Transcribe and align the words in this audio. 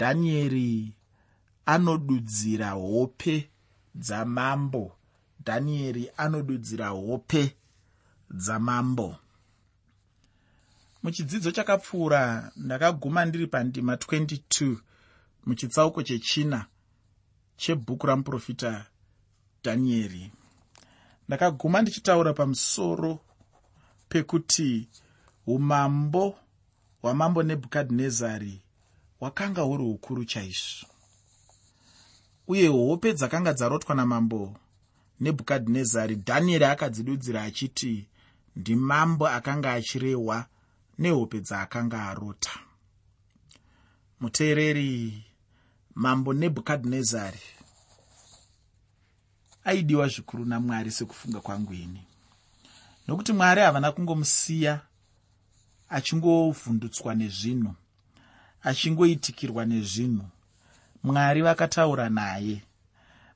dhanieri 0.00 0.94
anodudzira 1.66 2.70
hope 2.70 3.50
dzamambo. 3.94 4.96
Dhanieri 5.44 6.10
anodudzira 6.16 6.88
hope 6.88 7.56
dzamambo. 8.30 9.16
Muchidzidzo 11.02 11.50
chakapfuura 11.50 12.52
ndakaguma 12.56 13.24
ndiri 13.24 13.46
pandima 13.46 13.94
22 13.94 14.76
muchitsauko 15.46 16.02
chechina 16.02 16.66
chebhuku 17.56 18.06
ramuprofita 18.06 18.86
dhanieri. 19.64 20.32
Ndakaguma 21.28 21.82
ndichitaura 21.82 22.32
pamusoro 22.32 23.18
pekuti 24.08 24.88
umambo 25.46 26.38
hwamambo 27.02 27.42
nebhukadhinezari 27.42 28.62
hwakanga 29.20 29.62
huri 29.62 29.84
hukuru 29.84 30.24
chaizvo. 30.24 30.86
Uye 32.48 32.68
hope 32.68 33.12
dzakanga 33.12 33.52
dzarotwa 33.52 33.94
namambo 33.94 34.56
nebhukadhinezari 35.20 36.14
dhanieri 36.14 36.64
akadzidudzira 36.64 37.42
achiti 37.42 38.08
ndimambo 38.56 39.28
akanga 39.28 39.72
achirehwa 39.72 40.46
nehope 40.98 41.40
dzaakanga 41.40 42.08
arota. 42.08 42.50
Muteereri 44.20 45.24
mambo 45.94 46.32
nebhukadhinezari 46.34 47.40
aidiwa 49.64 50.08
zvikuru 50.08 50.44
namwari 50.44 50.90
sekufunga 50.90 51.40
kwangu 51.40 51.72
ini. 51.74 52.02
Nokuti 53.08 53.32
mwari 53.32 53.60
havana 53.60 53.92
kungomusiya 53.92 54.80
achingovhundutswa 55.88 57.14
nezvinhu 57.14 57.74
achingoitikirwa 58.62 59.64
nezvinhu. 59.64 60.26
Mwari 61.02 61.42
vakataura 61.42 62.08
naye. 62.08 62.62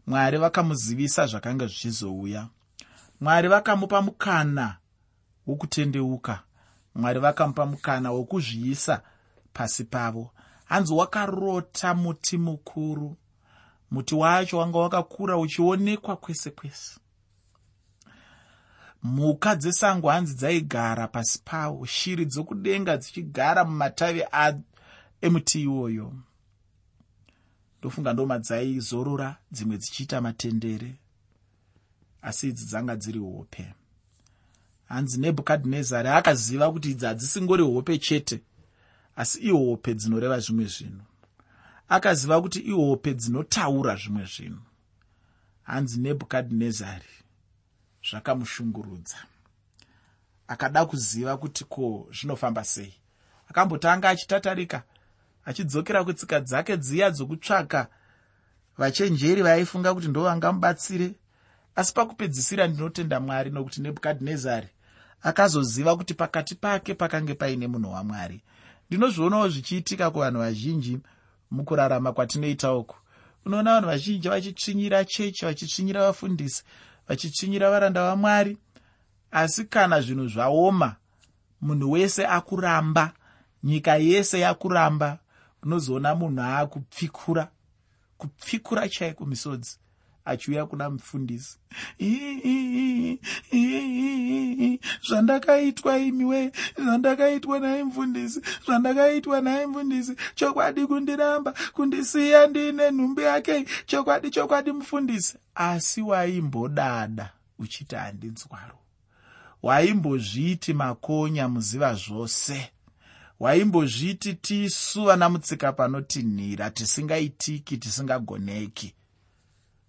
Mwari 0.06 0.38
vakamuzivisa 0.38 1.26
zvakanga 1.26 1.66
zvichizouya. 1.66 2.48
Mwari 3.20 3.48
vakamupa 3.48 4.02
mukana 4.02 4.76
wokutendeuka. 5.46 6.42
Mwari 6.94 7.20
vakamupa 7.20 7.66
mukana 7.66 8.10
wokuzviisa 8.10 9.02
pasi 9.52 9.84
pavo. 9.84 10.30
Hanzi 10.64 10.92
wakarota 10.92 11.94
muti 11.94 12.38
mukuru. 12.38 13.16
Muti 13.90 14.14
wacho 14.14 14.58
wanga 14.58 14.78
wakakura 14.78 15.38
uchionekwa 15.38 16.16
kwese 16.16 16.50
kwese. 16.50 17.00
Mhuka 19.02 19.56
dzesango 19.56 20.08
hanzi 20.08 20.34
dzaigara 20.34 21.08
pasi 21.08 21.40
pawo. 21.44 21.86
Shiri 21.86 22.26
dzokudenga 22.26 22.96
dzichigara 22.96 23.64
mumatavi 23.64 24.22
emuti 25.26 25.62
iwoyo. 25.62 26.12
Ndofunga 27.78 28.12
ndoma 28.12 28.38
dzaizorora 28.38 29.36
dzimwe 29.52 29.76
dzichiita 29.78 30.20
matendere 30.20 30.90
asi 32.22 32.48
idzi 32.48 32.64
dzanga 32.66 32.96
dziri 32.96 33.18
hope. 33.18 33.74
Hanzi 34.88 35.20
nebhukadhinezari 35.20 36.08
akaziva 36.08 36.72
kuti 36.72 36.90
idzi 36.90 37.06
hadzisingori 37.06 37.62
hope 37.62 37.98
chete 37.98 38.40
asi 39.16 39.38
ihope 39.38 39.94
dzinoreva 39.94 40.38
zvimwe 40.40 40.66
zvinhu. 40.66 41.04
Akaziva 41.88 42.42
kuti 42.42 42.58
ihope 42.60 43.14
dzinotaura 43.14 43.96
zvimwe 43.96 44.24
zvinhu. 44.24 44.62
Hanzi 45.62 46.00
nebhukadhinezari 46.00 47.14
zvakamushungurudza. 48.08 49.16
Akada 50.48 50.86
kuziva 50.86 51.36
kuti 51.36 51.64
ko 51.64 52.08
zvinofamba 52.12 52.64
sei? 52.64 52.94
Akambotanga 53.48 54.08
achitatarika 54.08 54.82
achidzokera 55.44 56.04
kutsika 56.04 56.40
dzake 56.40 56.76
dziya 56.76 57.10
dzokutsvaka. 57.10 57.86
Vachenjeri 58.78 59.42
vaaifunga 59.42 59.94
kuti 59.94 60.08
ndo 60.08 60.22
vangamubatsire 60.22 61.14
asi 61.76 61.94
pakupedzisira 61.94 62.66
ndinotenda 62.66 63.20
mwari 63.20 63.50
nokuti 63.50 63.80
nebhukadhinezari 63.80 64.68
akazoziva 65.22 65.96
kuti 65.96 66.14
pakati 66.14 66.54
pake 66.54 66.94
pakange 66.94 67.34
paine 67.34 67.66
munhu 67.66 67.92
wamwari. 67.92 68.42
Ndinozvionawo 68.90 69.48
zvichiitika 69.48 70.10
kuvanhu 70.10 70.38
vazhinji 70.38 70.98
mukurarama 71.50 72.12
kwatinoita 72.12 72.74
uku. 72.74 72.96
Unoona 73.46 73.74
vanhu 73.74 73.88
vazhinji 73.88 74.28
vachitsvinyira 74.28 75.04
chechi 75.04 75.44
vachitsvinyira 75.44 76.00
vafundisi 76.00 76.64
vachitsvinyira 77.08 77.70
varanda 77.70 78.02
vamwari 78.02 78.58
asi 79.30 79.64
kana 79.64 80.00
zvinhu 80.00 80.28
zvaoma 80.28 80.96
munhu 81.60 81.90
wese 81.90 82.26
akuramba 82.26 83.12
nyika 83.64 83.96
yese 83.96 84.40
yakuramba 84.40 85.18
unozoona 85.64 86.14
munhu 86.14 86.42
aakupfikura. 86.42 87.50
Kupfikura 88.18 88.88
chaiko 88.88 89.26
misodzi 89.26 89.78
achiuya 90.24 90.66
kuna 90.66 90.90
mufundisi. 90.90 91.58
Zvandakaitwa 95.08 95.98
imiwe 95.98 96.52
zvandakaitwa 96.78 97.60
nai 97.60 97.84
mufundisi 97.84 98.40
zvandakaitwa 98.66 99.40
nai 99.40 99.66
mufundisi. 99.66 100.16
Chokwadi 100.34 100.86
kundiramba 100.86 101.54
kundisiya 101.72 102.46
ndiine 102.46 102.90
nhumbi 102.90 103.22
yake 103.22 103.64
chokwadi 103.86 104.30
chokwadi 104.30 104.72
mufundisi. 104.72 105.38
Asi 105.54 106.02
waimbodada 106.02 107.32
uchiti 107.58 107.94
handinzwaro 107.94 108.78
waimbozviti 109.62 110.72
makonya 110.72 111.48
muziva 111.48 111.94
zvose 111.94 112.70
waimbozviti 113.44 114.34
tisu 114.34 115.04
vana 115.04 115.28
mutsika 115.28 115.72
panotinhira 115.72 116.70
tisingaitiki 116.70 117.76
tisingagoneki. 117.76 118.94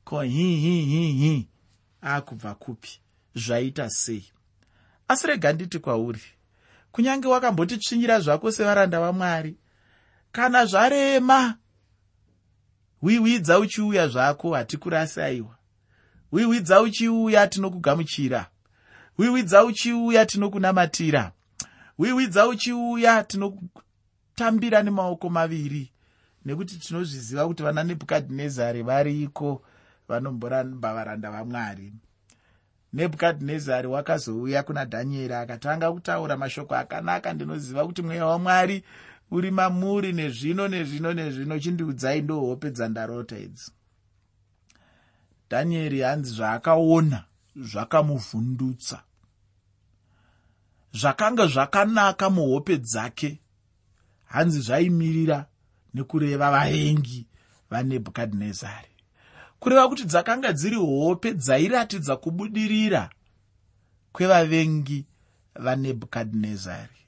Ko 0.03 0.21
hihihihi 0.21 1.47
akubva 2.01 2.55
kupi? 2.55 2.99
Zvaita 3.35 3.89
sei? 3.89 4.25
Asi 5.07 5.27
rega 5.27 5.53
nditi 5.53 5.79
kwauri 5.79 6.21
kunyange 6.91 7.27
wakambotitsvinyira 7.27 8.19
zvako 8.19 8.51
sevaranda 8.51 8.99
vamwari 8.99 9.55
kana 10.31 10.65
zvarema 10.65 11.57
hwihwidza 13.01 13.59
uchiuya 13.59 14.07
zvako 14.07 14.53
hatikurasi 14.53 15.21
aiwa 15.21 15.55
hwihwidza 16.31 16.81
uchiuya 16.81 17.47
tinokugamuchira. 17.47 18.49
Hwihwidza 19.17 19.63
uchiuya 19.65 20.25
tinokunamatira 20.25 21.31
hwihwidza 21.97 22.47
uchiuya 22.47 23.23
tinotambira 23.23 24.83
nemaoko 24.83 25.29
maviri. 25.29 25.91
Nekuti 26.45 26.77
tinozviziva 26.79 27.47
kuti 27.47 27.63
vana 27.63 27.83
nebhukadhinezari 27.83 28.83
variko 28.83 29.61
vanomboramba 30.07 30.93
varanda 30.93 31.31
vamwari. 31.31 31.93
Nebhukadhinezari 32.93 33.87
wakazouya 33.87 34.63
kuna 34.63 34.85
dhanieri 34.85 35.33
akatanga 35.33 35.91
kutaura 35.91 36.37
mashoko 36.37 36.75
akanaka 36.75 37.33
ndinoziva 37.33 37.85
kuti 37.85 38.01
mweya 38.01 38.25
wamwari 38.25 38.83
uri 39.31 39.51
mamuri 39.51 40.13
nezvino 40.13 40.67
nezvino 40.67 41.13
nezvino. 41.13 41.59
Chindiudzai 41.59 42.21
ndo 42.21 42.39
hope 42.39 42.71
dzandarota 42.71 43.37
idzi. 43.39 43.71
Dhanieri 45.49 46.01
hanzi 46.01 46.31
zvaakaona 46.33 47.23
zvakamuvhundutsa 47.55 49.03
zvakanga 50.95 51.47
zvakanaka 51.47 52.29
muhope 52.29 52.77
dzake. 52.77 53.39
Hanzi 54.25 54.59
zvaimirira 54.61 55.45
nekureva 55.93 56.51
vaengi 56.51 57.27
vanebhukadhinezari. 57.69 58.91
Kureva 59.59 59.87
kuti 59.89 60.03
dzakanga 60.05 60.53
dziri 60.53 60.75
hope 60.75 61.33
dzairatidza 61.33 62.15
kubudirira 62.15 63.09
kwevavengi 64.11 65.05
vanebhukadhinezari. 65.55 66.99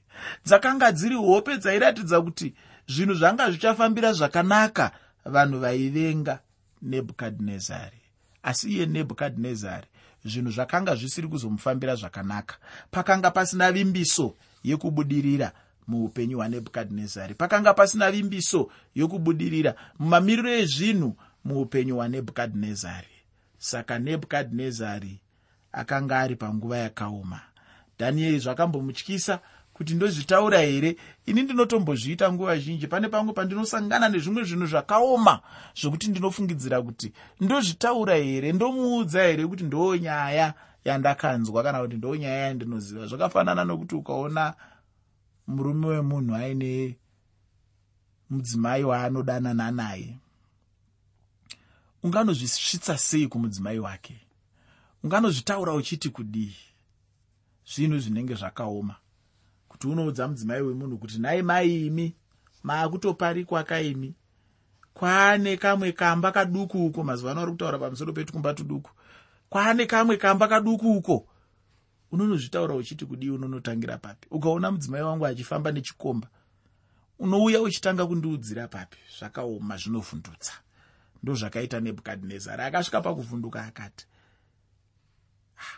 Dzakanga 0.44 0.92
dziri 0.92 1.14
hope 1.14 1.56
dzairatidza 1.58 2.20
kuti 2.20 2.54
zvinhu 2.88 3.14
zvanga 3.14 3.50
zvichafambira 3.50 4.12
zvakanaka 4.12 4.90
vanhu 5.24 5.60
vaivenga 5.60 6.38
nebhukadhinezari. 6.82 8.00
Asi 8.42 8.68
iye 8.68 8.86
nebhukadhinezari 8.86 9.88
zvinhu 10.24 10.50
zvakanga 10.50 10.94
zvisiri 10.94 11.28
kuzomufambira 11.28 11.94
zvakanaka. 11.96 12.56
Pakanga 12.90 13.30
pasina 13.30 13.72
vimbiso 13.72 14.34
yekubudirira 14.64 15.52
muupenyu 15.86 16.36
hwanebhukadhinezari. 16.38 17.34
Pakanga 17.34 17.74
pasina 17.74 18.10
vimbiso 18.10 18.70
yokubudirira 18.94 19.74
mumamiriro 19.98 20.50
ezvinhu 20.50 21.16
muupenyu 21.44 21.94
hwanebhukadhinezari. 21.94 23.14
Saka 23.58 23.98
nebhukadhinezari 23.98 25.20
akanga 25.72 26.18
ari 26.18 26.36
panguva 26.36 26.78
yakaoma. 26.78 27.40
Dhanieri 27.98 28.38
zvakambomutyisa 28.38 29.40
kuti 29.78 29.94
ndozvitaura 29.94 30.58
here? 30.58 30.96
Ini 31.26 31.42
ndinotombozviita 31.42 32.32
nguva 32.32 32.58
zhinji. 32.58 32.86
Pane 32.86 33.08
pamwe 33.08 33.32
pandinosangana 33.32 34.08
nezvimwe 34.08 34.44
zvinhu 34.44 34.66
zvakaoma 34.66 35.40
zvokuti 35.80 36.08
ndinofungidzira 36.08 36.82
kuti 36.82 37.12
ndozvitaura 37.40 38.14
here? 38.16 38.52
Ndomuudza 38.52 39.22
here 39.22 39.46
kuti 39.46 39.64
ndo 39.64 39.96
nyaya 39.96 40.54
yandakanzwa 40.84 41.62
kana 41.62 41.80
kuti 41.80 41.96
ndo 41.96 42.16
nyaya 42.16 42.46
yandinoziva? 42.46 43.06
Zvakafanana 43.06 43.64
nokuti 43.64 43.94
ukaona 43.94 44.54
murume 45.46 45.86
wemunhu 45.86 46.34
aine 46.34 46.96
mudzimai 48.30 48.84
waanodanana 48.84 49.70
naye 49.70 50.18
unganozvisvitsa 52.02 52.98
sei 52.98 53.28
kumudzimai 53.28 53.78
wake? 53.78 54.16
Unganozvitaura 55.04 55.72
uchiti 55.72 56.10
kudii? 56.10 56.56
Zvinhu 57.74 57.98
zvinenge 57.98 58.34
zvakaoma 58.34 58.96
kuti 59.68 59.86
unoudza 59.88 60.28
mudzimai 60.28 60.62
wemunhu 60.62 60.98
kuti 60.98 61.18
nhai 61.18 61.42
mai 61.42 61.86
imi 61.86 62.16
maakutoparikwa 62.62 63.64
kaimi 63.64 64.14
kwaane 64.94 65.56
kamwe 65.56 65.92
kamba 65.92 66.32
kaduku 66.32 66.86
uko. 66.86 67.04
Mazuva 67.04 67.30
ano 67.30 67.40
ari 67.40 67.50
kutaura 67.50 67.78
pamusoro 67.78 68.12
petukumba 68.12 68.54
tuduku 68.54 68.90
kwaane 69.50 69.86
kamwe 69.86 70.16
kamba 70.16 70.48
kaduku 70.48 70.92
uko. 70.92 71.26
Unonozvitaura 72.12 72.74
uchiti 72.74 73.06
kudii 73.06 73.30
unonotangira 73.30 73.98
papi? 73.98 74.28
Ukaona 74.30 74.70
mudzimai 74.70 75.02
wangu 75.02 75.26
achifamba 75.26 75.72
nechikomba 75.72 76.28
unouya 77.18 77.62
uchitanga 77.62 78.06
kundiudzira 78.06 78.68
papi? 78.68 78.98
Zvakaoma 79.18 79.76
zvinovhundutsa. 79.76 80.52
Ndo 81.22 81.34
zvakaita 81.34 81.80
nebhukadhinezari 81.80 82.62
akasvika 82.62 83.00
pakuvhunduka 83.00 83.64
akati 83.64 84.06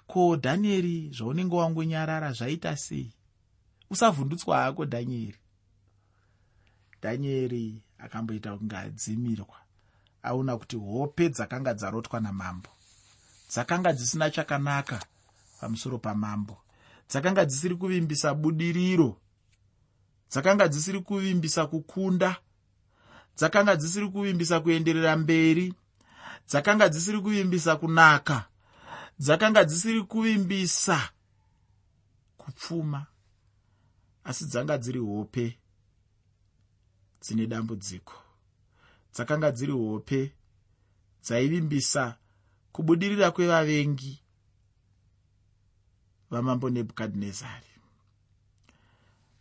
ko 0.06 0.36
dhanieri 0.36 1.10
zvaunenge 1.12 1.56
wangonyarara 1.56 2.32
zvaita 2.32 2.76
sei 2.76 3.12
usavhundutswa 3.90 4.62
hako 4.62 4.84
dhanieri 4.84 5.38
dhanieri 7.02 7.82
akamboita 7.98 8.56
kunge 8.56 8.76
adzimirwa. 8.76 9.56
Aona 10.22 10.56
kuti 10.56 10.76
hope 10.76 11.28
dzakanga 11.28 11.74
dzarotwa 11.74 12.20
namambo. 12.20 12.70
Dzakanga 13.50 13.92
dzisina 13.92 14.30
chakanaka 14.30 15.00
pamusoro 15.60 15.98
pamambo. 15.98 16.56
Dzakanga 17.08 17.44
dzisiri 17.44 17.76
kuvimbisa 17.76 18.34
budiriro. 18.34 19.16
Dzakanga 20.30 20.68
dzisiri 20.68 21.00
kuvimbisa 21.00 21.66
kukunda. 21.66 22.36
Dzakanga 23.36 23.76
dzisiri 23.76 24.08
kuvimbisa 24.08 24.60
kuenderera 24.60 25.16
mberi. 25.16 25.74
Dzakanga 26.48 26.88
dzisiri 26.88 27.20
kuvimbisa 27.20 27.76
kunaka. 27.76 28.44
Dzakanga 29.18 29.64
dzisiri 29.64 30.02
kuvimbisa 30.02 31.10
kupfuma 32.36 33.06
asi 34.30 34.44
dzanga 34.46 34.78
dziri 34.78 34.98
hope 34.98 35.58
dzine 37.20 37.46
dambudziko. 37.46 38.14
Dzakanga 39.14 39.50
dziri 39.50 39.72
hope 39.72 40.32
dzaivimbisa 41.24 42.16
kubudirira 42.72 43.30
kwevavengi 43.30 44.22
vamambo 46.30 46.70
nebhukadhinezari. 46.70 47.70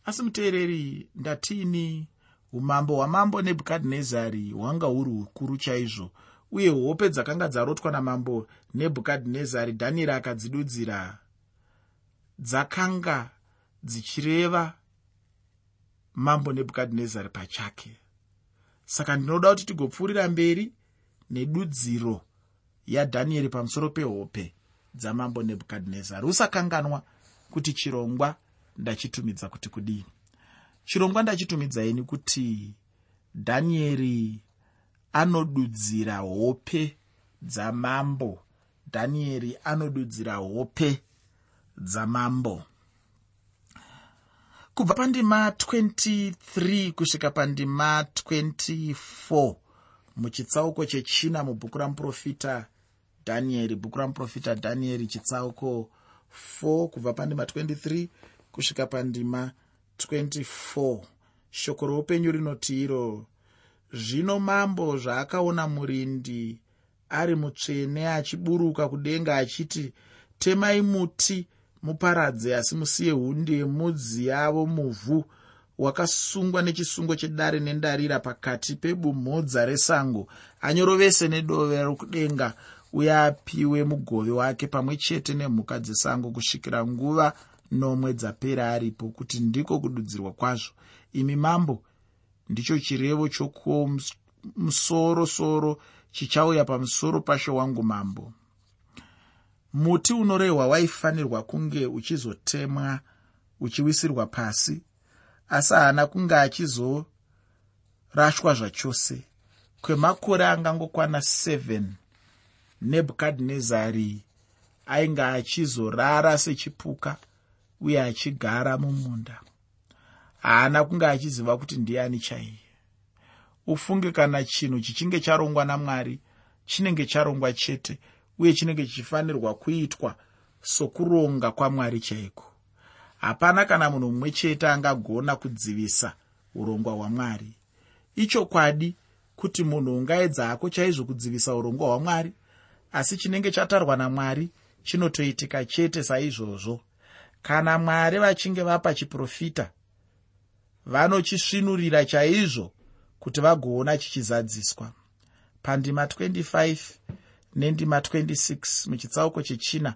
Asi 0.05 0.23
muteereri 0.23 1.09
ndatiini 1.15 2.07
umambo 2.53 2.95
hwamambo 2.95 3.41
nebhukadhinezari 3.41 4.51
hwanga 4.51 4.87
huri 4.87 5.11
hukuru 5.11 5.57
chaizvo 5.57 6.11
uye 6.51 6.69
hope 6.69 7.09
dzakanga 7.09 7.47
dzarotwa 7.47 7.91
namambo 7.91 8.47
nebhukadhinezari 8.73 9.71
dhanieri 9.71 10.11
akadzidudzira 10.11 11.17
dzakanga 12.39 13.29
dzichireva 13.83 14.78
mambo 16.19 16.53
nebhukadhinezari 16.53 17.29
pachake. 17.29 17.97
Saka 18.85 19.15
ndinoda 19.15 19.49
kuti 19.49 19.65
tigopfuurira 19.65 20.29
mberi 20.29 20.73
nedudziro 21.29 22.21
yadhanieri 22.87 23.49
pamusoro 23.49 23.89
pehope 23.89 24.53
dzamambo 24.95 25.43
nebhukadhinezari. 25.43 26.27
Usakanganwa 26.27 27.03
kuti 27.51 27.73
chirongwa 27.73 28.35
ndachitumidza 28.77 29.49
kuti 29.49 29.69
kudii 29.69 30.05
chirongwa 30.85 31.23
ndachitumidzaini 31.23 32.03
kuti 32.03 32.73
dhanieri 33.35 34.41
anodudzira 35.13 36.17
hope 36.17 36.97
dzamambo. 37.41 38.43
Dhanieri 38.91 39.57
anodudzira 39.63 40.35
hope 40.35 41.03
dzamambo 41.77 42.63
kubva 44.79 44.93
pandima 44.93 45.49
23 45.49 46.91
kusvika 46.91 47.31
pandima 47.31 48.01
24 48.01 49.55
muchitsauko 50.15 50.85
chechina 50.85 51.43
mubhuku 51.43 51.77
ramuprofita 51.77 52.65
dhanieri 53.25 53.75
bhuku 53.75 53.97
ramuprofita 53.97 54.55
dhanieri 54.55 55.07
chitsauko 55.07 55.89
4 56.61 56.87
kubva 56.87 57.13
pandima 57.13 57.43
23 57.43 58.07
kusvika 58.51 58.87
pandima 58.87 59.51
24 59.97 61.01
shoko 61.51 61.87
roupenyu 61.87 62.31
rinoti 62.31 62.83
iro 62.83 63.25
zvino 63.93 64.39
mambo 64.39 64.97
zvaakaona 64.97 65.67
murindi 65.67 66.61
ari 67.09 67.35
mutsvene 67.35 68.07
achiburuka 68.07 68.89
kudenga 68.89 69.37
achiti 69.37 69.93
temai 70.37 70.81
muti 70.81 71.47
muparadze 71.83 72.55
asi 72.55 72.75
musiye 72.75 73.11
hunde 73.11 73.65
mudzi 73.65 74.25
yavo 74.27 74.65
muvhu 74.65 75.25
wakasungwa 75.77 76.61
nechisungo 76.61 77.15
chedare 77.15 77.59
nendarira 77.59 78.19
pakati 78.19 78.75
pebumhodza 78.75 79.65
resango. 79.65 80.27
Anyorovese 80.61 81.27
nedove 81.27 81.83
rokudenga 81.83 82.53
uye 82.93 83.17
apiwe 83.17 83.83
mugove 83.83 84.31
wake 84.31 84.67
pamwe 84.67 84.97
chete 84.97 85.33
nemhuka 85.33 85.79
dzesango 85.79 86.31
kusvikira 86.31 86.85
nguva 86.85 87.33
nomwe 87.71 88.13
dzapera 88.13 88.71
aripo 88.73 89.09
kuti 89.09 89.39
ndiko 89.39 89.79
kududzirwa 89.79 90.31
kwazvo. 90.31 90.71
Imi 91.13 91.35
mambo 91.35 91.83
ndicho 92.49 92.79
chirevo 92.79 93.27
chokumusoro-soro 93.29 95.77
chichauya 96.11 96.65
pamusoro 96.65 97.21
pasho 97.21 97.55
wangu 97.55 97.83
mambo 97.83 98.33
muti 99.73 100.13
unorehwa 100.13 100.67
waifanirwa 100.67 101.43
kunge 101.43 101.85
uchizotemwa 101.85 102.99
uchiwisirwa 103.59 104.25
pasi 104.27 104.81
asi 105.49 105.73
haana 105.73 106.07
kunge 106.07 106.35
achizorashwa 106.35 107.05
zvachose. 108.53 109.21
Kwemakore 109.81 110.45
angangokwana 110.45 111.19
7 111.19 111.83
nebhukadhinezari 112.81 114.23
ainge 114.85 115.21
achizorara 115.23 116.37
sechipuka 116.37 117.17
uye 117.81 118.01
achigara 118.01 118.77
mumunda. 118.77 119.41
Haana 120.39 120.83
kunge 120.83 121.05
achiziva 121.07 121.57
kuti 121.57 121.77
ndiani 121.77 122.19
chaiye. 122.19 122.59
Ufunge 123.67 124.11
kana 124.11 124.43
chinhu 124.43 124.79
chichinge 124.79 125.19
charongwa 125.19 125.65
namwari 125.65 126.19
chinenge 126.65 127.05
charongwa 127.05 127.53
chete 127.53 127.99
uye 128.39 128.53
chinenge 128.53 128.85
chichifanirwa 128.85 129.53
kuitwa 129.55 130.15
sokuronga 130.61 131.51
kwamwari 131.51 131.99
chaiko 131.99 132.45
hapana 133.17 133.65
kana 133.65 133.89
munhu 133.89 134.11
mumwe 134.11 134.31
chete 134.31 134.67
angagona 134.67 135.35
kudzivisa 135.35 136.13
urongwa 136.55 136.93
hwamwari. 136.93 137.53
Ichokwadi 138.15 138.95
kuti 139.35 139.63
munhu 139.63 139.97
ungaedza 139.97 140.47
hako 140.47 140.69
chaizvo 140.69 141.03
kudzivisa 141.05 141.55
urongwa 141.55 141.87
hwamwari? 141.87 142.33
Asi 142.91 143.17
chinenge 143.17 143.51
chatarwa 143.51 143.97
namwari 143.97 144.49
chinotoitika 144.83 145.65
chete 145.65 146.03
saizvozvo. 146.03 146.81
Kana 147.41 147.77
mwari 147.79 148.19
vachinge 148.19 148.61
vapa 148.63 148.93
chiprofita 148.93 149.71
vanochisvinurira 150.85 152.05
chaizvo 152.05 152.71
kuti 153.19 153.41
vagoona 153.41 153.97
chichizadziswa. 153.97 154.91
Pandima 155.61 156.05
25 156.05 156.77
nendima 157.55 157.99
26 157.99 158.89
muchitsauko 158.89 159.41
chechina 159.43 159.93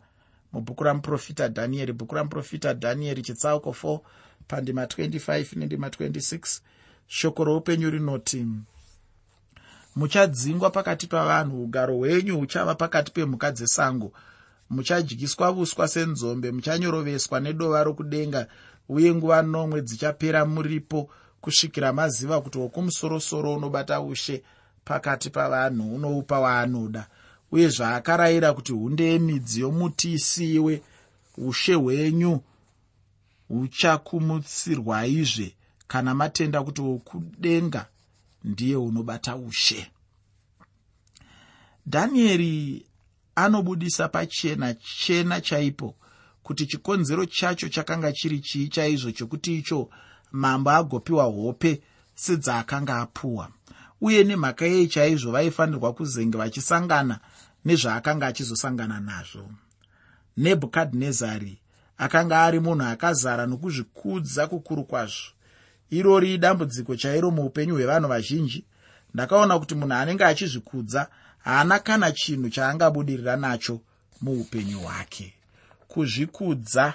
mubhuku 0.53 0.83
ramuprofita 0.83 1.47
dhanieri 1.47 1.93
bhuku 1.93 2.15
ramuprofita 2.15 2.73
dhanieri 2.73 3.21
chitsauko 3.21 3.69
4 3.83 3.99
pandima 4.47 4.85
25 4.85 5.59
nendima 5.59 5.87
26 5.87 6.59
shoko 7.07 7.43
roupenyu 7.43 7.89
rinoti 7.89 8.45
muchadzingwa 9.95 10.69
pakati 10.69 11.07
pavanhu 11.07 11.63
ugaro 11.63 11.95
hwenyu 11.97 12.37
huchava 12.39 12.75
pakati 12.75 13.11
pemhuka 13.11 13.51
dzesango. 13.51 14.11
Muchadyiswa 14.69 15.51
uswa 15.51 15.87
senzombe 15.87 16.51
muchanyoroveswa 16.51 17.39
nedova 17.39 17.83
rokudenga 17.83 18.47
uye 18.89 19.13
nguva 19.15 19.41
nomwe 19.41 19.81
dzichapera 19.81 20.45
muripo 20.45 21.09
kusvikira 21.41 21.93
maziva 21.93 22.41
kuti 22.41 22.57
wokumusoro-soro 22.57 23.53
unobata 23.55 24.01
ushe 24.01 24.43
pakati 24.85 25.29
pavanhu 25.29 25.95
unoupa 25.95 26.39
waanoda 26.39 27.07
uye 27.53 27.67
zvaakarayira 27.69 28.53
kuti 28.53 28.71
hunde 28.71 29.03
yemidzi 29.11 29.61
yomuti 29.61 30.13
isiyiwe 30.13 30.81
ushe 31.37 31.73
hwenyu 31.73 32.41
huchakumutsirwaizve 33.47 35.55
kana 35.87 36.13
matenda 36.13 36.63
kuti 36.63 36.81
wokudenga 36.81 37.85
ndiye 38.43 38.75
unobata 38.75 39.35
ushe. 39.35 39.91
Dhanieri 41.87 42.85
anobudisa 43.35 44.07
pachena 44.07 44.73
chena 44.73 45.41
chaipo 45.41 45.95
kuti 46.43 46.65
chikonzero 46.65 47.25
chacho 47.25 47.69
chakanga 47.69 48.11
chiri 48.11 48.39
chii 48.39 48.67
chaizvo 48.67 49.11
chokuti 49.11 49.57
icho 49.57 49.89
mambo 50.31 50.71
agopiwa 50.71 51.23
hope 51.23 51.81
sedzaakanga 52.15 53.01
apuwa. 53.01 53.49
Uye 54.01 54.23
nemhaka 54.23 54.65
yei 54.65 54.87
chaizvo 54.87 55.31
vaifanirwa 55.31 55.93
kuzenge 55.93 56.37
vachisangana 56.37 57.19
nezvaakanga 57.65 58.27
achizosangana 58.27 58.99
nazvo. 58.99 59.51
Nebhukadhinezari 60.37 61.59
akanga 61.97 62.43
ari 62.43 62.59
munhu 62.59 62.85
akazara 62.85 63.45
nokuzvikudza 63.45 64.47
kukuru 64.47 64.83
kwazvo. 64.83 65.31
Irori 65.89 66.37
dambudziko 66.37 66.95
chairo 66.95 67.31
muupenyu 67.31 67.73
hwevanhu 67.75 68.07
vazhinji. 68.09 68.65
Ndakaona 69.13 69.59
kuti 69.59 69.75
munhu 69.75 69.93
anenge 69.93 70.25
achizvikudza 70.25 71.07
haana 71.43 71.79
kana 71.79 72.11
chinhu 72.11 72.49
chaangabudirira 72.49 73.35
nacho 73.35 73.81
muupenyu 74.21 74.79
hwake. 74.79 75.33
Kuzvikudza 75.87 76.93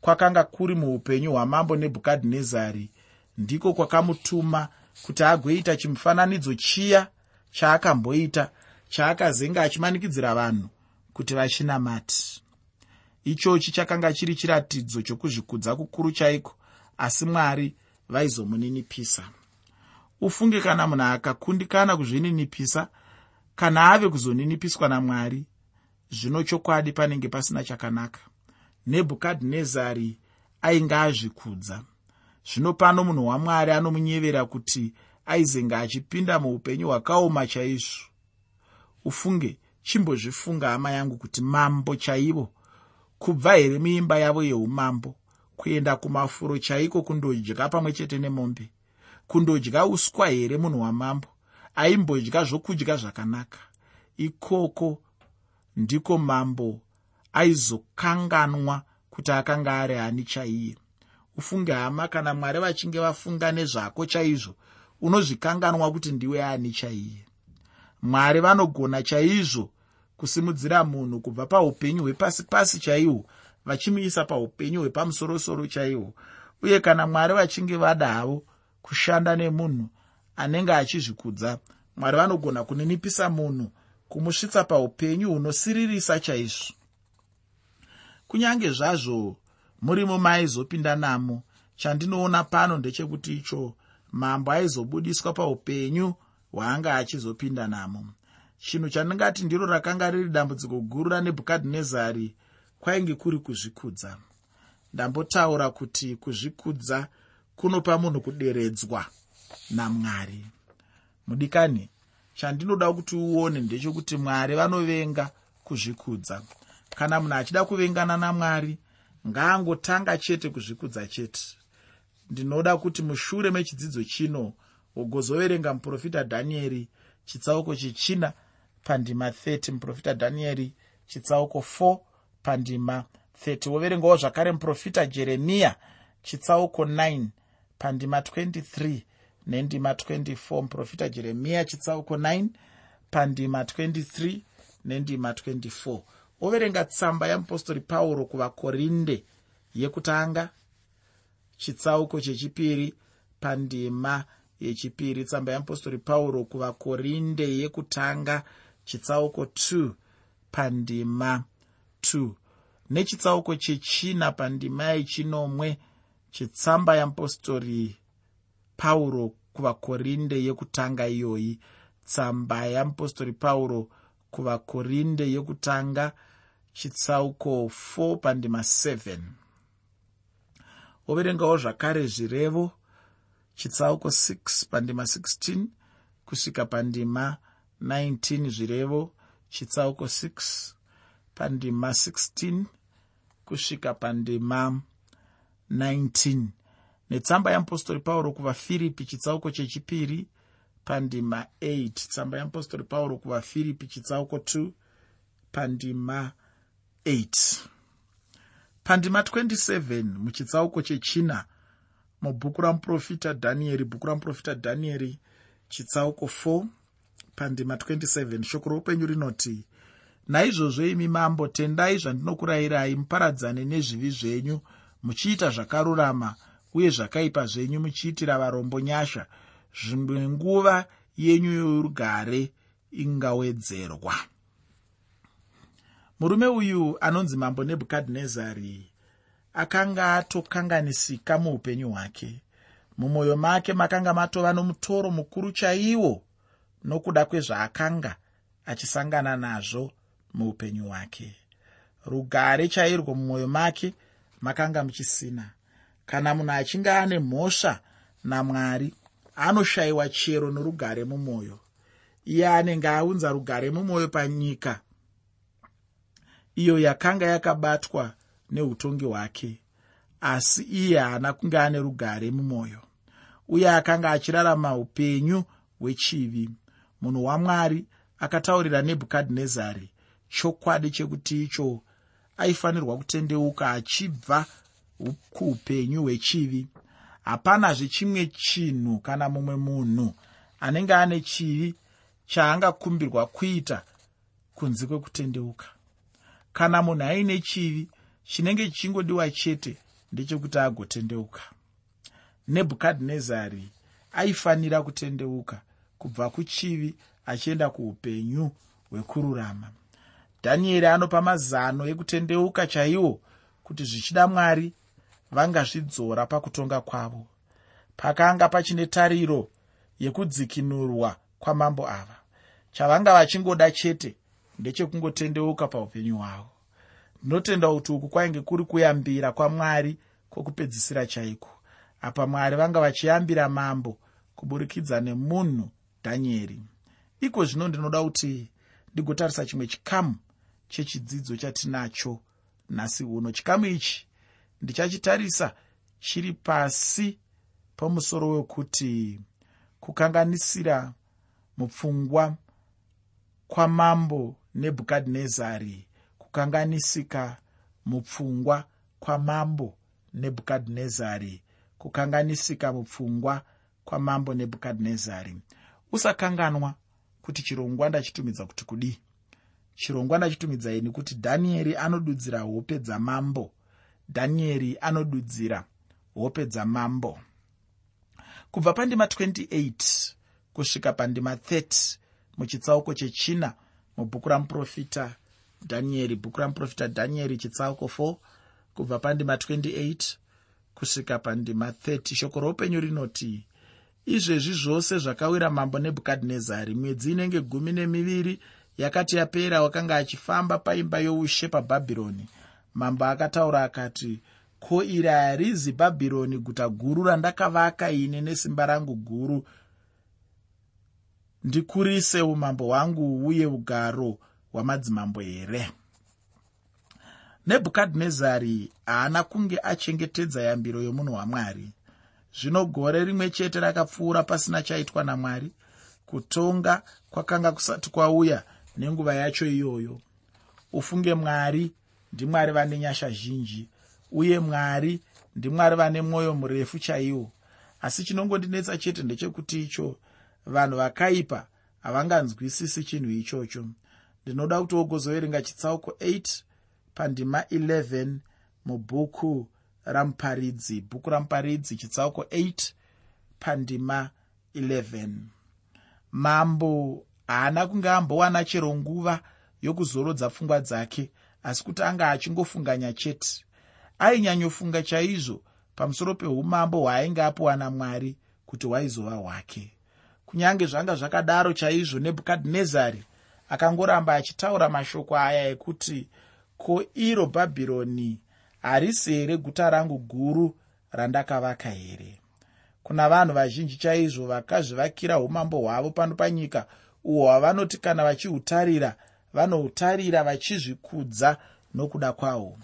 kwakanga 0.00 0.44
kuri 0.44 0.74
muupenyu 0.74 1.32
hwamambo 1.32 1.76
nebhukadhinezari 1.76 2.90
ndiko 3.38 3.74
kwakamutuma 3.74 4.68
kuti 5.02 5.24
agoita 5.24 5.76
chimufananidzo 5.76 6.54
chiya 6.54 7.06
chaakamboita 7.50 8.50
chaakazenga 8.88 9.62
achimanikidzira 9.62 10.34
vanhu 10.34 10.68
kuti 11.12 11.34
vachinamati 11.34 12.42
ichochi 13.24 13.72
chakanga 13.72 14.12
chiri 14.12 14.34
chiratidzo 14.34 15.02
chokuzvikudza 15.02 15.76
kukuru 15.76 16.12
chaiko 16.12 16.56
asi 16.98 17.24
mwari 17.26 17.76
vaizomuninipisa. 18.08 19.28
Ufunge 20.20 20.60
kana 20.60 20.86
munhu 20.86 21.02
akakundikana 21.02 21.96
kuzvininipisa 21.96 22.88
kana 23.56 23.90
ave 23.92 24.08
kuzoninipiswa 24.08 24.88
namwari 24.88 25.46
zvino 26.10 26.42
chokwadi 26.42 26.92
panenge 26.92 27.28
pasina 27.28 27.64
chakanaka. 27.64 28.20
Nebhukadhinezari 28.86 30.18
ainge 30.62 30.94
azvikudza. 30.94 31.84
Zvino 32.44 32.72
pano 32.72 33.04
munhu 33.04 33.26
wamwari 33.26 33.72
anomunyevera 33.72 34.44
kuti 34.44 34.92
aizenga 35.26 35.78
achipinda 35.78 36.38
muupenyu 36.38 36.86
hwakaoma 36.88 37.46
chaizvo 37.46 38.07
ufunge 39.08 39.56
chimbozvifunga 39.82 40.68
hama 40.70 40.90
yangu 40.90 41.16
kuti 41.16 41.40
mambo 41.40 41.96
chaivo. 41.96 42.48
Kubva 43.18 43.54
here 43.56 43.78
muimba 43.78 44.18
yavo 44.18 44.42
yeumambo 44.42 45.14
kuenda 45.56 45.96
kumafuro 45.96 46.58
chaiko 46.58 47.02
kundodya 47.02 47.68
pamwe 47.68 47.92
chete 47.92 48.18
nemombe? 48.18 48.70
Kundodya 49.26 49.86
uswa 49.86 50.28
here 50.28 50.56
munhu 50.56 50.80
wamambo? 50.80 51.28
Aimbodya 51.76 52.44
zvokudya 52.44 52.96
zvakanaka. 52.96 53.58
Ikoko 54.16 54.98
ndiko 55.76 56.18
mambo 56.18 56.80
aizokanganwa 57.32 58.82
kuti 59.10 59.32
akanga 59.32 59.80
ari 59.80 59.94
ani 59.94 60.24
chaiye. 60.24 60.76
Ufunge 61.36 61.72
hama 61.72 62.08
kana 62.08 62.34
mwari 62.34 62.58
vachinge 62.60 62.98
vafunga 63.00 63.52
nezvako 63.52 64.06
chaizvo 64.06 64.54
unozvikanganwa 65.00 65.92
kuti 65.92 66.12
ndiwe 66.12 66.44
ani 66.44 66.70
chaiye 66.72 67.27
mwari 68.02 68.40
vanogona 68.40 69.02
chaizvo 69.02 69.70
kusimudzira 70.16 70.84
munhu 70.84 71.20
kubva 71.20 71.46
paupenyu 71.46 72.02
hwepasi 72.02 72.42
pasi 72.42 72.78
chaihwo 72.80 73.24
vachimuisa 73.64 74.24
paupenyu 74.24 74.80
hwepamusorosoro 74.80 75.66
chaihwo 75.66 76.14
uye 76.62 76.80
kana 76.80 77.06
mwari 77.06 77.34
vachinge 77.34 77.76
vada 77.76 78.08
havo 78.08 78.42
kushanda 78.82 79.36
nemunhu 79.36 79.88
anenge 80.36 80.72
achizvikudza 80.74 81.58
mwari 81.96 82.16
vanogona 82.16 82.64
kuninipisa 82.64 83.30
munhu 83.30 83.72
kumusvitsa 84.08 84.64
paupenyu 84.64 85.28
hunosiririsa 85.32 86.20
chaizvo. 86.20 86.74
Kunyange 88.28 88.70
zvazvo 88.70 89.36
murimo 89.82 90.18
maaizopinda 90.18 90.96
namo 90.96 91.42
chandinoona 91.76 92.44
pano 92.44 92.78
ndechekuti 92.78 93.32
icho 93.36 93.74
mambo 94.12 94.52
aizobudiswa 94.52 95.32
paupenyu 95.32 96.14
hwaanga 96.52 96.94
achizopinda 96.94 97.66
namo. 97.66 98.06
Chinhu 98.58 98.88
chandingati 98.90 99.44
ndiro 99.44 99.66
rakanga 99.66 100.10
riri 100.10 100.28
dambudziko 100.30 100.80
guru 100.80 101.10
ranebhukadhinezari 101.10 102.34
kwainge 102.78 103.14
kuri 103.14 103.38
kuzvikudza. 103.38 104.16
Ndambotaura 104.94 105.70
kuti 105.70 106.16
kuzvikudza 106.16 107.08
kunopa 107.56 107.98
munhu 107.98 108.20
kuderedzwa 108.20 109.06
namwari. 109.70 110.46
Mudikani 111.26 111.88
chandinoda 112.34 112.92
kuti 112.92 113.16
uone 113.16 113.60
ndechekuti 113.60 114.16
mwari 114.16 114.54
vanovenga 114.54 115.30
kuzvikudza. 115.64 116.42
Kana 116.96 117.20
munhu 117.20 117.34
achida 117.34 117.64
kuvengana 117.64 118.16
namwari 118.16 118.78
ngaangotanga 119.28 120.18
chete 120.18 120.50
kuzvikudza 120.50 121.06
chete. 121.06 121.40
Ndinoda 122.30 122.76
kuti 122.76 123.02
mushure 123.02 123.50
mechidzidzo 123.50 124.04
chino 124.04 124.52
ugozoverenga 124.98 125.74
muprofita 125.74 126.22
dhanieri 126.24 126.88
chitsauko 127.24 127.76
chechina 127.76 128.32
pandima 128.84 129.30
30 129.30 129.72
muprofita 129.72 130.14
dhanieri 130.14 130.72
chitsauko 131.06 131.58
4 131.58 131.98
pandima 132.42 133.04
30 133.46 133.70
woverengawo 133.70 134.16
zvakare 134.16 134.52
muprofita 134.52 135.06
jeremiya 135.06 135.76
chitsauko 136.22 136.84
9 136.84 137.26
pandima 137.78 138.20
23 138.20 139.00
nendima 139.46 139.92
24 139.92 140.62
muprofita 140.62 141.08
jeremiya 141.08 141.64
chitsauko 141.64 142.16
9 142.16 142.46
pandima 143.10 143.62
23 143.62 144.40
nendima 144.84 145.32
24 145.32 146.00
woverenga 146.40 146.84
tsamba 146.84 147.28
yamupostori 147.28 147.80
pauro 147.80 148.24
kuvakorinde 148.24 149.24
yekutanga 149.74 150.48
chitsauko 151.56 152.20
chechipiri 152.20 152.94
pandima 153.40 154.24
yechipiri 154.60 155.24
tsamba 155.24 155.52
yamupostori 155.52 155.98
pauro 155.98 156.44
kuvakorinde 156.44 157.58
yekutanga 157.58 158.44
chitsauko 158.84 159.44
2 159.44 159.90
pandima 160.50 161.44
2 162.02 162.30
nechitsauko 162.90 163.56
chechina 163.56 164.32
pandima 164.32 164.84
yechinomwe 164.84 165.78
chitsamba 166.30 166.96
yamupostori 166.96 167.96
pauro 168.76 169.34
kuvakorinde 169.58 170.44
yekutanga 170.44 171.08
iyoyi. 171.08 171.58
Tsamba 172.04 172.66
yamupostori 172.66 173.32
pauro 173.32 173.88
kuvakorinde 174.30 175.32
yekutanga 175.32 176.12
chitsauko 176.72 177.70
4 177.96 178.16
pandima 178.16 178.58
7 178.58 179.18
woverengawo 181.08 181.56
zvakare 181.56 182.06
zvirevo 182.06 182.70
chitsauko 183.58 184.08
6 184.08 184.66
pandima 184.70 185.02
16 185.02 185.66
kusvika 186.26 186.66
pandima 186.66 187.36
19 187.82 188.50
zvirevo 188.50 189.12
chitsauko 189.48 190.04
6 190.04 190.74
pandima 191.34 191.88
16 191.90 192.64
kusvika 193.44 193.94
pandima 193.94 194.80
19 195.70 196.46
netsamba 197.10 197.50
yeapostori 197.50 198.00
pauro 198.00 198.32
kuvafiripi 198.32 199.04
chitsauko 199.04 199.50
chechipiri 199.50 200.26
pandima 200.84 201.46
8 201.60 201.90
tsamba 201.90 202.38
yeapostori 202.38 202.84
pauro 202.84 203.16
kuvafiripi 203.18 203.86
chitsauko 203.86 204.36
2 204.36 204.70
pandima 205.52 206.32
8 207.04 207.58
pandima 208.84 209.20
27 209.20 210.02
muchitsauko 210.02 210.82
chechina 210.82 211.44
mubhuku 212.22 212.62
ramuprofita 212.62 213.32
dhanieri 213.32 213.84
bhuku 213.84 214.06
ramuprofita 214.06 214.54
dhanieri 214.54 215.18
chitsauko 215.68 216.26
4 216.26 216.66
pandima 217.36 217.74
27 217.74 218.42
shoko 218.42 218.70
roupenyu 218.70 219.06
rinoti 219.06 219.64
naizvozvo 220.28 220.86
imi 220.86 221.08
mambo 221.08 221.48
tendai 221.48 221.98
zvandinokurayirai 221.98 222.96
muparadzane 222.96 223.64
nezvivi 223.64 224.10
zvenyu 224.10 224.60
muchiita 225.02 225.50
zvakarurama 225.50 226.34
uye 226.74 226.90
zvakaipa 226.90 227.46
zvenyu 227.46 227.80
muchiitira 227.80 228.38
varombo 228.38 228.80
nyasha. 228.80 229.26
Zvimwe 229.74 230.28
nguva 230.28 230.86
yenyu 231.16 231.52
yorugare 231.52 232.52
ingawedzerwa. 232.90 234.14
Murume 236.20 236.46
uyu 236.46 236.98
anonzi 237.00 237.36
mambo 237.36 237.64
nebhukadhinezari 237.64 238.90
akanga 239.54 240.14
atokanganisika 240.14 241.38
muupenyu 241.38 241.90
hwake. 241.90 242.40
Mumwoyo 242.98 243.36
make 243.36 243.72
makanga 243.72 244.14
matova 244.14 244.52
nomutoro 244.52 245.10
mukuru 245.10 245.52
chaiwo 245.52 246.22
nokuda 246.84 247.24
kwezvaakanga 247.24 248.16
achisangana 248.66 249.36
nazvo 249.36 249.92
muupenyu 250.34 250.84
hwake. 250.84 251.34
Rugare 252.06 252.68
chairwo 252.68 253.14
mumwoyo 253.14 253.48
make 253.48 253.94
makanga 254.40 254.84
muchisina. 254.84 255.50
Kana 256.06 256.34
munhu 256.34 256.52
achinge 256.52 256.90
ane 256.90 257.18
mhosva 257.18 257.80
namwari 258.24 258.94
anoshayiwa 259.36 260.08
chero 260.08 260.50
norugare 260.50 261.04
mumwoyo. 261.04 261.58
Iye 262.24 262.48
anenge 262.48 262.88
aunza 262.88 263.30
rugare 263.30 263.70
mumwoyo 263.70 264.08
panyika 264.08 264.80
iyo 266.56 266.78
yakanga 266.78 267.26
yakabatwa 267.26 268.12
neutongi 268.50 269.04
hwake 269.04 269.60
asi 270.20 270.62
iye 270.62 270.98
haana 270.98 271.32
kunge 271.32 271.58
ane 271.58 271.78
rugare 271.78 272.30
mumwoyo 272.30 272.80
uye 273.48 273.70
akanga 273.70 274.10
achirarama 274.10 274.76
upenyu 274.76 275.44
hwechivi. 275.80 276.50
Munhu 277.00 277.24
wamwari 277.24 277.84
akataurira 278.18 278.82
nebhukadhinezari 278.82 279.90
chokwadi 280.28 280.90
chekuti 280.90 281.42
icho 281.42 281.80
aifanirwa 282.36 282.96
kutendeuka 282.98 283.70
achibva 283.70 284.46
kuupenyu 285.30 286.02
hwechivi. 286.02 286.66
Hapanazve 287.22 287.88
chimwe 287.88 288.26
chinhu 288.26 288.98
kana 288.98 289.28
mumwe 289.28 289.56
munhu 289.56 290.14
anenge 290.60 290.94
ane 290.94 291.20
chivi 291.20 291.74
chaangakumbirwa 292.26 293.26
kuita 293.26 293.82
kunze 294.54 294.86
kwekutendeuka. 294.86 295.66
Kana 296.52 296.82
munhu 296.82 297.02
aine 297.04 297.38
chivi 297.38 297.88
chinenge 298.30 298.64
chichingodiwa 298.70 299.30
chete 299.30 299.76
ndechekuti 300.12 300.58
agotendeuka. 300.58 301.40
Nebhukadhinezari 302.48 303.68
aifanira 304.12 304.82
kutendeuka 304.82 305.60
kubva 305.98 306.30
kuchivi 306.30 306.94
achienda 307.26 307.70
kuupenyu 307.70 308.50
hwekururama. 308.90 309.68
Dhanieri 310.42 310.86
anopa 310.86 311.20
mazano 311.22 311.82
ekutendeuka 311.92 312.66
chaiwo 312.66 313.20
kuti 313.64 313.84
zvichida 313.84 314.26
mwari 314.26 314.72
vangazvidzora 315.30 316.26
pakutonga 316.26 316.80
kwavo 316.80 317.26
pakanga 317.96 318.48
pachine 318.48 318.86
tariro 318.86 319.48
yekudzikinurwa 319.98 321.16
kwamambo 321.38 321.88
ava 321.88 322.16
chavanga 322.72 323.12
vachingoda 323.12 323.70
chete 323.70 324.10
ndechekungotendeuka 324.58 325.68
paupenyu 325.68 326.16
hwavo 326.18 326.50
ndinotenda 327.22 327.68
kuti 327.68 327.92
uku 327.92 328.08
kwainge 328.08 328.40
kuri 328.40 328.64
kuyambira 328.64 329.32
kwamwari 329.32 329.98
kwokupedzisira 330.30 331.06
chaiko. 331.06 331.50
Apa 332.00 332.26
mwari 332.26 332.56
vanga 332.56 332.80
vachiyambira 332.80 333.48
mambo 333.48 333.98
kuburikidza 334.36 335.00
nemunhu 335.00 335.70
dhanieri. 336.04 336.60
Iko 337.20 337.44
zvino 337.44 337.68
ndinoda 337.68 338.02
kuti 338.02 338.50
ndigotarisa 338.92 339.46
chimwe 339.46 339.66
chikamu 339.66 340.16
chechidzidzo 340.68 341.36
chatinacho 341.36 342.20
nhasi 342.70 343.04
uno. 343.04 343.32
Chikamu 343.32 343.66
ichi 343.66 344.06
ndichachitarisa 344.62 345.54
chiri 346.00 346.32
pasi 346.32 347.18
pamusoro 347.76 348.28
wekuti 348.30 349.20
kukanganisira 349.80 350.92
mupfungwa 351.56 352.36
kwamambo 353.48 354.36
nebhukadhinezari 354.54 355.87
kukanganisika 356.28 357.36
mupfungwa 357.86 358.64
kwamambo 359.00 359.74
nebhukadhinezari. 360.14 361.42
Kukanganisika 361.78 362.72
mupfungwa 362.72 363.42
kwamambo 363.84 364.34
nebhukadhinezari. 364.34 365.36
Usakanganwa 365.92 366.74
kuti 367.22 367.42
chirongwa 367.42 367.88
ndachitumidza 367.88 368.46
kuti 368.46 368.64
kudii? 368.64 368.98
Chirongwa 369.74 370.18
ndachitumidzai 370.18 370.82
kuti 370.82 371.14
dhanieri 371.14 371.76
anodudzira 371.76 372.40
hope 372.40 372.78
dzamambo. 372.78 373.50
Dhanieri 374.08 374.78
anodudzira 374.80 375.64
hope 376.14 376.46
dzamambo. 376.46 377.18
Kubva 378.50 378.72
pandima 378.72 379.04
28 379.04 380.14
kusvika 380.52 380.92
pandima 380.92 381.34
30 381.34 381.98
muchitsauko 382.38 382.94
chechina 382.94 383.54
mubhuku 383.96 384.28
ramuprofita 384.28 385.16
dhanieri 385.66 386.16
bhuku 386.16 386.40
ramuprofita 386.40 386.88
dhanieri 386.88 387.36
chitsauko 387.36 387.86
4 387.86 388.16
kubva 388.74 388.98
pandima 388.98 389.34
28 389.36 390.16
kusvika 390.74 391.18
pandima 391.18 391.70
30 391.70 392.14
shoko 392.14 392.40
roupenyu 392.40 392.80
rinoti 392.80 393.44
izvezvi 394.06 394.52
zvose 394.52 394.98
zvakawira 394.98 395.50
mambo 395.50 395.78
nebhukadhinezari 395.78 396.74
mwedzi 396.74 397.12
inenge 397.12 397.40
gumi 397.40 397.72
nemiviri 397.72 398.40
yakati 398.78 399.16
yapera 399.16 399.62
wakanga 399.62 399.96
achifamba 399.96 400.58
paimba 400.58 400.98
youshe 400.98 401.48
pabhabhironi. 401.48 402.28
Mambo 402.74 403.04
akataura 403.04 403.64
akati 403.64 404.20
ko 404.60 404.82
iri 404.82 405.08
harizi 405.08 405.72
bhabhironi 405.72 406.38
guta 406.38 406.68
guru 406.68 407.04
randakavaka 407.04 407.90
ine 407.90 408.20
nesimba 408.20 408.66
rangu 408.66 408.94
guru? 408.94 409.44
Ndikurise 411.44 412.22
umambo 412.22 412.64
hwangu 412.64 413.26
uye 413.26 413.46
ugaro 413.46 414.18
hwamadzimambo 414.58 415.20
here? 415.20 415.70
Nebhukadhinezari 417.46 418.72
haana 418.86 419.24
kunge 419.24 419.58
achengetedza 419.62 420.42
yambiro 420.42 420.82
yomunhu 420.82 421.14
wamwari. 421.14 421.70
Zvino 422.40 422.66
gore 422.66 423.04
rimwe 423.04 423.30
chete 423.30 423.60
rakapfuura 423.60 424.22
pasina 424.22 424.62
chaitwa 424.62 425.04
namwari. 425.04 425.50
Kutonga 426.06 426.82
kwakanga 427.10 427.52
kusati 427.52 427.90
kwauya 427.90 428.42
nenguva 428.76 429.14
yacho 429.14 429.46
iyoyo. 429.46 430.00
Ufunge 430.72 431.14
mwari 431.14 431.72
ndimwari 432.12 432.52
vane 432.52 432.78
nyasha 432.78 433.10
zhinji. 433.10 433.68
Uye 434.12 434.38
mwari 434.38 435.00
ndimwari 435.36 435.76
vane 435.76 436.02
mwoyo 436.02 436.34
murefu 436.34 436.78
chaiwo. 436.78 437.30
Asi 437.80 438.04
chinongondinetsa 438.04 438.78
chete 438.78 439.02
ndechekuti 439.02 439.62
icho 439.62 439.96
vanhu 440.46 440.76
vakaipa 440.76 441.46
havanganzwisisi 441.80 442.84
chinhu 442.84 443.10
ichocho 443.10 443.64
ndinoda 444.28 444.60
kuti 444.60 444.74
wogozoverenga 444.74 445.42
chitsauko 445.42 445.90
8 445.90 446.42
pandima 446.94 447.40
11 447.40 448.16
mubhuku 448.66 449.48
ramuparidzi 449.84 450.80
bhuku 450.80 451.10
ramuparidzi 451.10 451.76
chitsauko 451.76 452.22
8 452.22 452.72
pandima 453.40 454.10
11 454.54 455.08
mambo 456.12 457.02
haana 457.26 457.66
kunge 457.66 457.90
ambowana 457.90 458.44
chero 458.44 458.74
nguva 458.76 459.20
yokuzorodza 459.62 460.30
pfungwa 460.30 460.60
dzake 460.60 461.10
asi 461.42 461.64
kuti 461.64 461.82
anga 461.82 462.10
achingofunganya 462.10 462.92
chete. 462.92 463.44
Ainyanyofunga 463.98 464.82
chaizvo 464.82 465.42
pamusoro 465.76 466.14
peumambo 466.14 466.80
hwaainge 466.80 467.22
apiwa 467.22 467.56
namwari 467.56 468.16
kuti 468.46 468.66
hwaizova 468.66 469.16
hwake. 469.16 469.72
Kunyange 470.26 470.66
zvanga 470.66 470.94
zvakadaro 470.94 471.52
chaizvo 471.52 471.98
nebhukadhinezari 471.98 473.04
akangoramba 473.48 474.14
achitaura 474.14 474.68
mashoko 474.68 475.16
aya 475.16 475.48
ekuti 475.48 476.08
ko 476.58 476.84
iro 476.94 477.26
bhabhironi 477.26 478.18
harisi 478.62 479.12
here 479.12 479.36
guta 479.36 479.70
rangu 479.70 479.98
guru 479.98 480.56
randakavaka 480.92 481.70
here? 481.70 482.20
Kuna 482.82 483.08
vanhu 483.08 483.34
vazhinji 483.34 483.76
chaizvo 483.76 484.26
vakazvivakira 484.26 485.18
umambo 485.18 485.58
hwavo 485.58 485.90
pano 485.90 486.14
panyika 486.14 486.66
uhwo 487.04 487.26
hwavanoti 487.26 487.78
kana 487.78 488.04
vachihutarira 488.04 488.96
vanohutarira 489.34 490.24
vachizvikudza 490.24 491.36
nokuda 491.74 492.12
kwahwo 492.12 492.58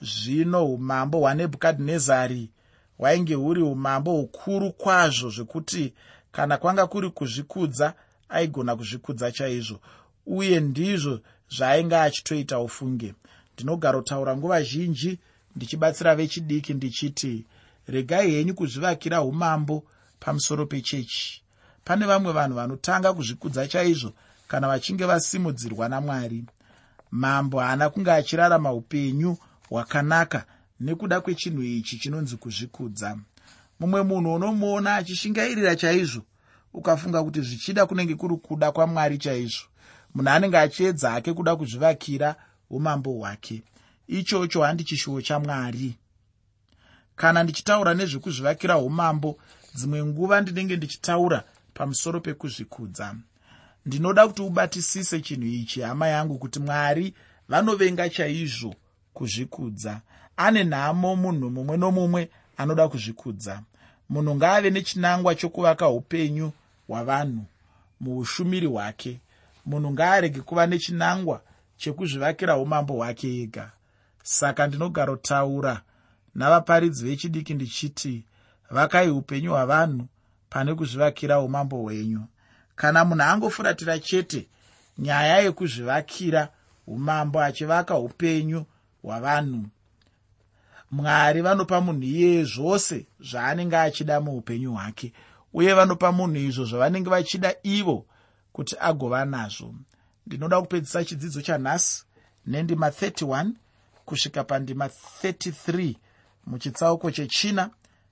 zvino 0.00 0.66
umambo 0.66 1.18
hwanebhukadhinezari 1.18 2.50
hwainge 2.98 3.34
huri 3.34 3.62
umambo 3.62 4.12
hukuru 4.12 4.72
kwazvo 4.72 5.30
zvekuti 5.30 5.94
kana 6.32 6.58
kwanga 6.58 6.86
kuri 6.86 7.10
kuzvikudza 7.10 7.94
aigona 8.28 8.76
kuzvikudza 8.76 9.32
chaizvo 9.32 9.80
uye 10.26 10.60
ndizvo 10.60 11.20
zvaainge 11.56 11.96
achitoita 11.96 12.58
ufunge. 12.60 13.14
Ndinogarotaura 13.54 14.36
nguva 14.36 14.62
zhinji 14.62 15.18
ndichibatsira 15.56 16.16
vechidiki 16.16 16.74
ndichiti 16.74 17.44
regai 17.88 18.30
henyu 18.30 18.54
kuzvivakira 18.54 19.22
umambo 19.22 19.84
pamusoro 20.20 20.66
pechechi. 20.66 21.42
Pane 21.84 22.06
vamwe 22.06 22.32
vanhu 22.32 22.54
vanotanga 22.56 23.12
kuzvikudza 23.14 23.68
chaizvo 23.68 24.12
kana 24.48 24.68
vachinge 24.68 25.04
vasimudzirwa 25.04 25.88
namwari. 25.88 26.44
Mambo 27.10 27.60
haana 27.60 27.90
kunge 27.90 28.12
achirarama 28.12 28.72
upenyu 28.72 29.36
hwakanaka 29.68 30.44
nekuda 30.80 31.20
kwechinhu 31.20 31.62
ichi 31.62 31.98
chinonzi 31.98 32.36
kuzvikudza. 32.36 33.18
Mumwe 33.80 34.02
munhu 34.02 34.34
unomuona 34.34 34.96
achishingairira 34.96 35.76
chaizvo 35.76 36.22
ukafunga 36.74 37.22
kuti 37.22 37.40
zvichida 37.40 37.86
kunenge 37.86 38.14
kuri 38.14 38.36
kuda 38.36 38.72
kwamwari 38.72 39.18
chaizvo 39.18 39.64
munhu 40.16 40.30
anenge 40.30 40.58
achiedza 40.58 41.10
hake 41.10 41.32
kuda 41.32 41.56
kuzvivakira 41.56 42.36
umambo 42.70 43.10
hwake. 43.12 43.62
Ichocho 44.08 44.62
handi 44.62 44.84
chishuwo 44.84 45.22
chamwari 45.22 45.94
kana 47.16 47.42
ndichitaura 47.42 47.94
nezvekuzvivakira 47.94 48.78
umambo 48.78 49.38
dzimwe 49.74 50.04
nguva 50.04 50.40
ndinenge 50.40 50.76
ndichitaura 50.76 51.44
pamusoro 51.74 52.20
pekuzvikudza. 52.20 53.14
Ndinoda 53.86 54.26
kuti 54.28 54.42
ubatisise 54.42 55.20
chinhu 55.20 55.46
ichi 55.46 55.80
hama 55.80 56.08
yangu 56.08 56.38
kuti 56.38 56.60
mwari 56.60 57.14
vanovenga 57.48 58.08
chaizvo 58.08 58.74
kuzvikudza. 59.14 60.00
Ane 60.36 60.64
nhamo 60.64 61.16
munhu 61.16 61.50
mumwe 61.50 61.76
nomumwe 61.76 62.30
anoda 62.56 62.88
kuzvikudza. 62.88 63.62
Munhu 64.08 64.34
ngaave 64.34 64.70
nechinangwa 64.70 65.34
chokuvaka 65.34 65.88
upenyu 65.88 66.52
hwavanhu 66.88 67.44
muushumiri 68.00 68.66
hwake 68.66 69.20
munhu 69.66 69.90
ngaarege 69.92 70.40
kuva 70.40 70.66
nechinangwa 70.66 71.40
chekuzvivakira 71.76 72.56
umambo 72.56 72.94
hwake 72.94 73.42
ega. 73.42 73.70
Saka 74.22 74.66
ndinogarotaura 74.66 75.82
navaparidzi 76.34 77.04
vechidiki 77.04 77.54
ndichiti 77.54 78.24
vakai 78.70 79.10
upenyu 79.10 79.50
hwavanhu 79.50 80.06
pane 80.50 80.74
kuzvivakira 80.74 81.40
umambo 81.40 81.76
hwenyu 81.82 82.22
kana 82.76 83.04
munhu 83.04 83.22
angofuratira 83.24 83.98
chete 83.98 84.48
nyaya 84.98 85.38
yekuzvivakira 85.38 86.48
umambo 86.86 87.40
achivaka 87.42 87.98
upenyu 87.98 88.64
hwavanhu. 89.02 89.66
Mwari 90.90 91.42
vanopa 91.42 91.80
munhu 91.80 92.02
iyeye 92.02 92.44
zvose 92.44 93.06
zvaanenge 93.20 93.76
achida 93.76 94.20
muupenyu 94.20 94.72
hwake 94.72 95.12
uye 95.52 95.74
vanopa 95.74 96.12
munhu 96.12 96.36
izvo 96.36 96.64
zvavanenge 96.64 97.10
vachida 97.10 97.54
ivo 97.62 98.06
kuti 98.56 98.76
agova 98.80 99.24
nazvo. 99.24 99.74
Ndinoda 100.26 100.60
kupedzisa 100.60 101.04
chidzidzo 101.04 101.42
chanhasi 101.42 102.04
nendima 102.46 102.88
31 102.88 103.50
kusvika 104.04 104.44
pandima 104.44 104.86
33 105.22 105.94
muchitsauko 106.46 107.10
chechina 107.10 107.70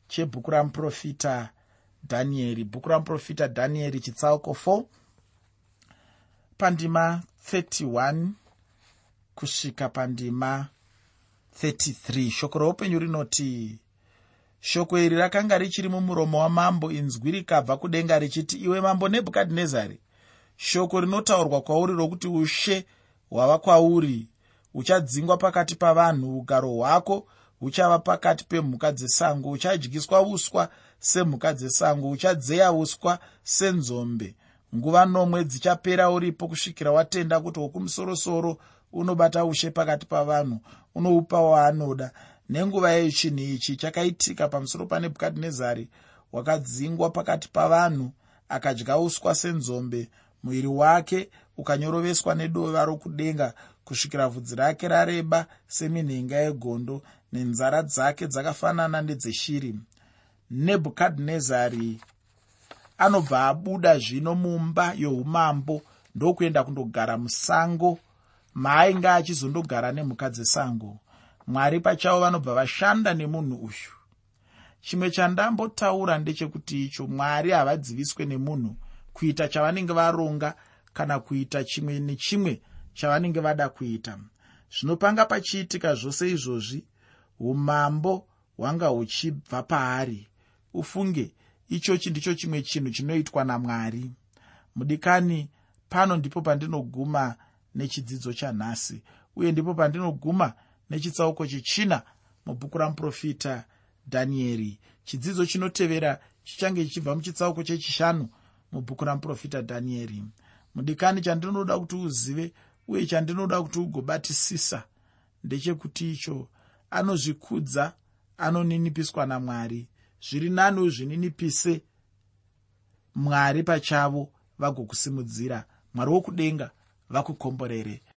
chebhuku 0.09 0.51
ramuprofita 0.51 1.51
dhanieri 2.09 2.65
bhuku 2.65 2.89
ramuprofita 2.89 3.49
dhanieri 3.49 4.01
chitsauko 4.01 4.51
4 4.51 4.85
pandima 6.59 7.23
31 7.53 8.29
kusvika 9.35 9.89
pandima 9.89 10.69
33 11.63 12.31
shoko 12.31 12.59
roupenyu 12.59 12.99
rinoti 12.99 13.79
shoko 14.61 14.99
iri 14.99 15.17
rakanga 15.17 15.59
richiri 15.59 15.89
mumuromo 15.89 16.39
wamambo 16.39 16.93
inzwi 16.93 17.31
rikabva 17.31 17.77
kudenga 17.77 18.19
richiti 18.19 18.57
iwe 18.57 18.81
mambo 18.81 19.09
nebhukadhinezari 19.09 20.01
shoko 20.57 21.01
rinotaurwa 21.01 21.61
kwauri 21.61 21.93
rokuti 21.93 22.29
ushe 22.29 22.87
hwava 23.31 23.59
kwauri. 23.59 24.29
Uchadzingwa 24.75 25.37
pakati 25.37 25.75
pavanhu. 25.75 26.39
Ugaro 26.39 26.69
hwako 26.71 27.27
huchava 27.61 27.99
pakati 27.99 28.45
pemhuka 28.45 28.93
dzesango. 28.93 29.51
Uchadyiswa 29.51 30.23
uswa 30.23 30.69
semhuka 30.99 31.53
dzesango. 31.55 32.11
Uchadzeya 32.11 32.73
uswa 32.73 33.19
senzombe. 33.43 34.35
Nguva 34.77 35.07
nomwe 35.07 35.45
dzichapera 35.45 36.11
uripo 36.11 36.49
kusvikira 36.49 36.93
watenda 36.93 37.41
kuti 37.41 37.61
wokumusoro-soro 37.61 38.57
unobata 38.93 39.45
ushe 39.45 39.71
pakati 39.71 40.07
pavanhu. 40.07 40.59
Unoupa 40.95 41.41
waanoda. 41.41 42.11
Nenguva 42.49 42.93
yechinhu 42.93 43.39
ichi 43.45 43.77
chakaitika 43.77 44.49
pamusoro 44.49 44.87
panebhukadhinezari 44.87 45.89
wakadzingwa 46.33 47.11
pakati 47.11 47.49
pavanhu 47.49 48.11
akadya 48.49 48.99
uswa 48.99 49.35
senzombe 49.35 50.09
muviri 50.45 50.67
wake 50.67 51.29
ukanyoroveswa 51.57 52.35
nedova 52.35 52.85
rokudenga 52.85 53.55
kusvikira 53.85 54.29
vhudzi 54.29 54.57
rake 54.57 54.89
rareba 54.89 55.47
seminhenga 55.67 56.37
yegondo 56.37 57.03
nenzara 57.33 57.83
dzake 57.83 58.27
dzakafanana 58.27 59.03
nedzeshiri 59.03 59.75
nebhukadhinezari 60.51 62.01
anobva 62.99 63.49
abuda 63.49 63.99
zvino 63.99 64.35
mumba 64.35 64.95
youmambo 64.97 65.83
ndokuenda 66.15 66.65
kundogara 66.65 67.19
musango. 67.19 67.99
Maainge 68.55 69.09
achizondogara 69.09 69.93
nemhuka 69.93 70.31
dzesango. 70.31 70.99
Mwari 71.47 71.81
pachavo 71.81 72.21
vanobva 72.21 72.55
vashanda 72.55 73.15
nemunhu 73.15 73.57
uyu. 73.57 73.93
Chimwe 74.81 75.11
chandambotaura 75.11 76.19
ndechekuti 76.19 76.85
icho 76.85 77.07
mwari 77.07 77.51
havadziviswe 77.51 78.27
nemunhu 78.27 78.77
kuita 79.15 79.49
chavanenge 79.49 79.93
varonga 79.93 80.55
kana 80.93 81.19
kuita 81.21 81.65
chimwe 81.65 82.01
nechimwe 82.01 82.63
chavanenge 82.95 83.41
vada 83.41 83.69
kuita. 83.69 84.19
Zvino 84.71 84.97
panga 84.97 85.27
pachiitika 85.27 85.95
zvose 85.95 86.31
izvozvi 86.31 86.85
umambo 87.41 88.27
hwanga 88.57 88.87
huchibva 88.89 89.63
paari. 89.63 90.29
Ufunge 90.75 91.35
ichochi 91.69 92.11
ndicho 92.11 92.35
chimwe 92.35 92.63
chinhu 92.63 92.91
chinoitwa 92.91 93.45
namwari. 93.45 94.11
Mudikani 94.77 95.49
pano 95.89 96.17
ndipo 96.17 96.41
pandinoguma 96.43 97.37
nechidzidzo 97.75 98.33
chanhasi 98.33 99.03
uye 99.37 99.53
ndipo 99.53 99.75
pandinoguma 99.75 100.53
nechitsauko 100.91 101.47
chechina 101.47 102.03
mubhuku 102.47 102.79
ramuprofita 102.79 103.65
dhanieri 104.09 104.79
chidzidzo 105.05 105.47
chinotevera 105.47 106.21
chichange 106.45 106.85
chichibva 106.85 107.15
muchitsauko 107.15 107.63
chechishanu 107.63 108.29
mubhuku 108.75 109.05
ramuprofita 109.05 109.63
dhanieri 109.63 110.25
mudikani 110.75 111.21
chandinoda 111.21 111.79
kuti 111.79 111.97
uzive 111.97 112.53
uye 112.89 113.07
chandinoda 113.07 113.63
kuti 113.63 113.79
ugobatisisa 113.79 114.85
ndechekuti 115.45 116.13
icho 116.13 116.49
anozvikudza 116.91 117.93
anoninipiswa 118.39 119.27
namwari. 119.27 119.89
Zviri 120.29 120.51
nani 120.51 120.81
uzvininipise 120.81 121.83
mwari 123.15 123.63
pachavo 123.63 124.33
vagokusimudzira. 124.59 125.65
Mwari 125.95 126.11
wokudenga 126.11 126.71
vakukomborere 127.11 128.03